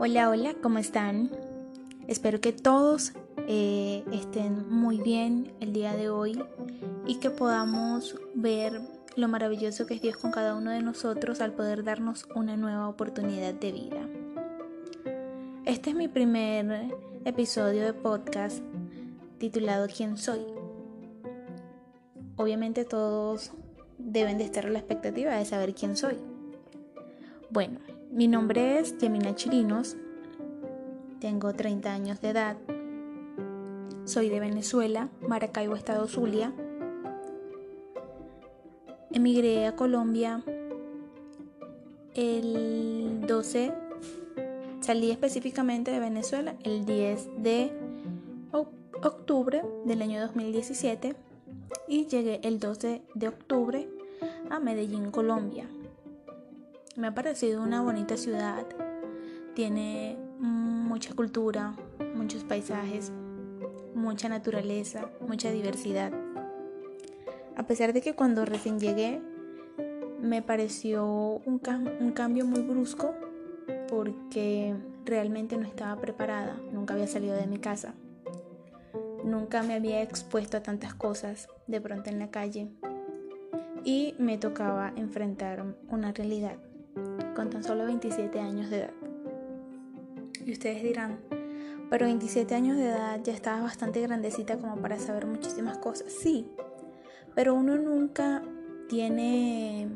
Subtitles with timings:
[0.00, 1.28] Hola, hola, ¿cómo están?
[2.06, 3.14] Espero que todos
[3.48, 6.40] eh, estén muy bien el día de hoy
[7.04, 8.80] y que podamos ver
[9.16, 12.88] lo maravilloso que es Dios con cada uno de nosotros al poder darnos una nueva
[12.88, 14.08] oportunidad de vida.
[15.64, 16.94] Este es mi primer
[17.24, 18.62] episodio de podcast
[19.38, 20.46] titulado ¿Quién soy?
[22.36, 23.50] Obviamente todos
[23.98, 26.18] deben de estar a la expectativa de saber quién soy.
[27.50, 27.80] Bueno,
[28.10, 29.96] mi nombre es Yamina Chirinos,
[31.20, 32.56] tengo 30 años de edad,
[34.04, 36.52] soy de Venezuela, Maracaibo, Estado Zulia.
[39.10, 40.42] Emigré a Colombia
[42.14, 43.72] el 12,
[44.80, 47.72] salí específicamente de Venezuela el 10 de
[49.02, 51.14] octubre del año 2017
[51.86, 53.88] y llegué el 12 de octubre
[54.50, 55.68] a Medellín, Colombia.
[56.98, 58.66] Me ha parecido una bonita ciudad.
[59.54, 61.76] Tiene mucha cultura,
[62.16, 63.12] muchos paisajes,
[63.94, 66.12] mucha naturaleza, mucha diversidad.
[67.56, 69.22] A pesar de que cuando recién llegué
[70.20, 71.60] me pareció un,
[72.00, 73.14] un cambio muy brusco
[73.88, 77.94] porque realmente no estaba preparada, nunca había salido de mi casa,
[79.22, 82.72] nunca me había expuesto a tantas cosas de pronto en la calle
[83.84, 86.58] y me tocaba enfrentar una realidad
[87.38, 88.90] con tan solo 27 años de edad.
[90.44, 91.20] Y ustedes dirán,
[91.88, 96.12] pero 27 años de edad ya estaba bastante grandecita como para saber muchísimas cosas.
[96.12, 96.50] Sí,
[97.36, 98.42] pero uno nunca
[98.88, 99.86] tiene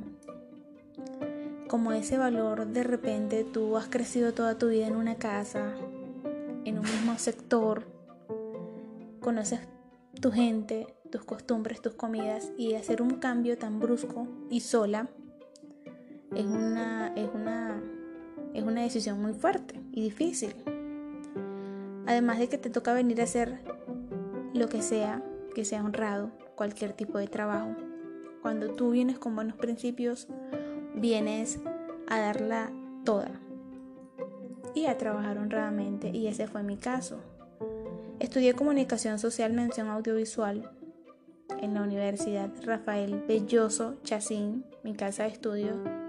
[1.66, 5.74] como ese valor de repente tú has crecido toda tu vida en una casa,
[6.64, 7.88] en un mismo sector,
[9.18, 9.58] conoces
[10.20, 15.08] tu gente, tus costumbres, tus comidas y hacer un cambio tan brusco y sola
[16.34, 17.80] es una, es una,
[18.54, 20.54] es una decisión muy fuerte y difícil.
[22.06, 23.60] Además de que te toca venir a hacer
[24.54, 25.22] lo que sea,
[25.54, 27.76] que sea honrado, cualquier tipo de trabajo.
[28.40, 30.28] Cuando tú vienes con buenos principios,
[30.96, 31.60] vienes
[32.08, 32.72] a darla
[33.04, 33.30] toda
[34.74, 37.20] y a trabajar honradamente y ese fue mi caso.
[38.18, 40.70] Estudié comunicación social, mención audiovisual
[41.60, 46.01] en la Universidad Rafael Belloso Chacín, mi casa de estudio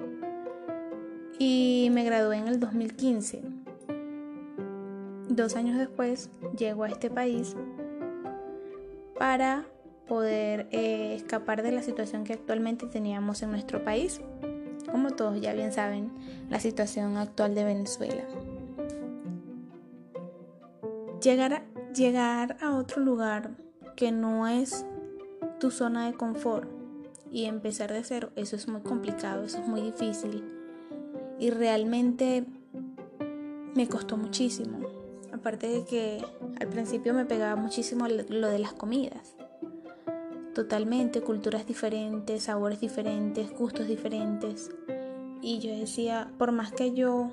[1.39, 3.41] y me gradué en el 2015.
[5.29, 7.55] Dos años después llego a este país
[9.17, 9.65] para
[10.07, 14.21] poder eh, escapar de la situación que actualmente teníamos en nuestro país.
[14.91, 16.11] Como todos ya bien saben,
[16.49, 18.23] la situación actual de Venezuela.
[21.21, 21.63] Llegar a,
[21.93, 23.51] llegar a otro lugar
[23.95, 24.85] que no es
[25.59, 26.69] tu zona de confort
[27.31, 30.43] y empezar de cero, eso es muy complicado, eso es muy difícil
[31.43, 32.45] y realmente
[33.75, 34.79] me costó muchísimo.
[35.33, 36.23] Aparte de que
[36.61, 39.35] al principio me pegaba muchísimo lo de las comidas.
[40.55, 44.71] Totalmente, culturas diferentes, sabores diferentes, gustos diferentes.
[45.41, 47.29] Y yo decía, por más que yo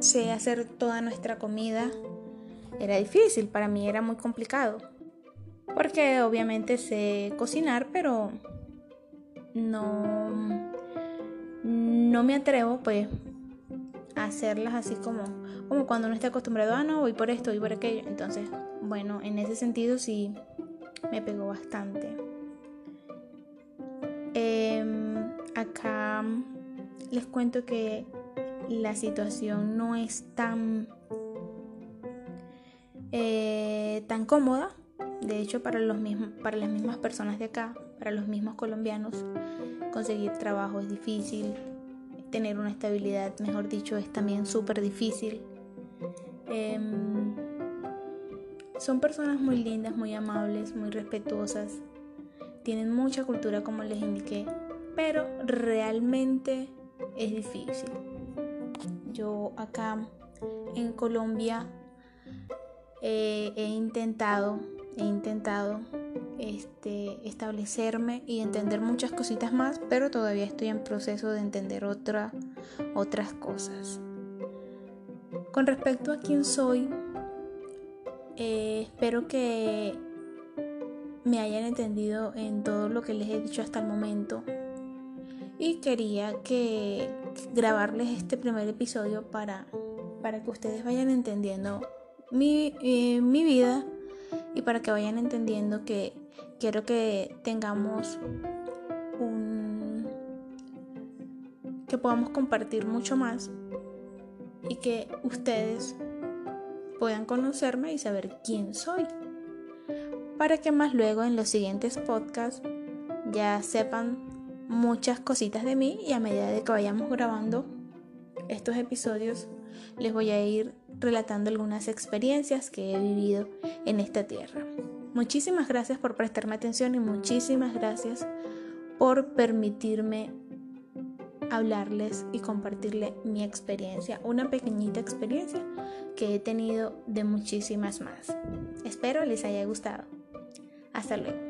[0.00, 1.90] sé hacer toda nuestra comida,
[2.78, 4.82] era difícil, para mí era muy complicado.
[5.74, 8.32] Porque obviamente sé cocinar, pero
[9.54, 10.57] no
[12.08, 13.08] no me atrevo pues
[14.16, 15.24] a hacerlas así como,
[15.68, 18.08] como cuando uno está acostumbrado, ah, no, voy por esto, voy por aquello.
[18.08, 18.48] Entonces,
[18.82, 20.34] bueno, en ese sentido sí
[21.12, 22.16] me pegó bastante.
[24.34, 25.16] Em,
[25.54, 26.24] acá
[27.10, 28.06] les cuento que
[28.68, 30.88] la situación no es tan,
[33.12, 34.70] eh, tan cómoda.
[35.20, 35.96] De hecho, para, los
[36.42, 39.24] para las mismas personas de acá, para los mismos colombianos,
[39.92, 41.54] conseguir trabajo es difícil,
[42.30, 45.40] tener una estabilidad, mejor dicho, es también súper difícil.
[46.46, 47.34] Em,
[48.78, 51.78] son personas muy lindas, muy amables, muy respetuosas,
[52.62, 54.46] tienen mucha cultura como les indiqué,
[54.94, 56.68] pero realmente
[57.16, 57.90] es difícil.
[59.12, 60.06] Yo acá
[60.74, 61.66] en Colombia
[63.02, 64.60] eh, he intentado,
[64.96, 65.80] he intentado
[66.38, 72.32] este, establecerme y entender muchas cositas más, pero todavía estoy en proceso de entender otra,
[72.94, 74.00] otras cosas.
[75.52, 76.88] Con respecto a quién soy,
[78.36, 79.94] eh, espero que
[81.24, 84.42] me hayan entendido en todo lo que les he dicho hasta el momento.
[85.58, 87.10] Y quería que
[87.52, 89.66] grabarles este primer episodio para,
[90.22, 91.80] para que ustedes vayan entendiendo
[92.30, 93.84] mi, eh, mi vida
[94.54, 96.12] y para que vayan entendiendo que
[96.58, 98.18] quiero que tengamos
[99.20, 100.08] un
[101.86, 103.50] que podamos compartir mucho más
[104.68, 105.96] y que ustedes
[106.98, 109.06] puedan conocerme y saber quién soy.
[110.36, 112.62] Para que más luego en los siguientes podcasts
[113.32, 114.18] ya sepan
[114.68, 117.64] muchas cositas de mí y a medida de que vayamos grabando
[118.48, 119.48] estos episodios
[119.98, 123.48] les voy a ir relatando algunas experiencias que he vivido
[123.86, 124.64] en esta tierra.
[125.14, 128.26] Muchísimas gracias por prestarme atención y muchísimas gracias
[128.98, 130.30] por permitirme
[131.50, 135.64] hablarles y compartirle mi experiencia, una pequeñita experiencia
[136.16, 138.36] que he tenido de muchísimas más.
[138.84, 140.04] Espero les haya gustado.
[140.92, 141.47] Hasta luego.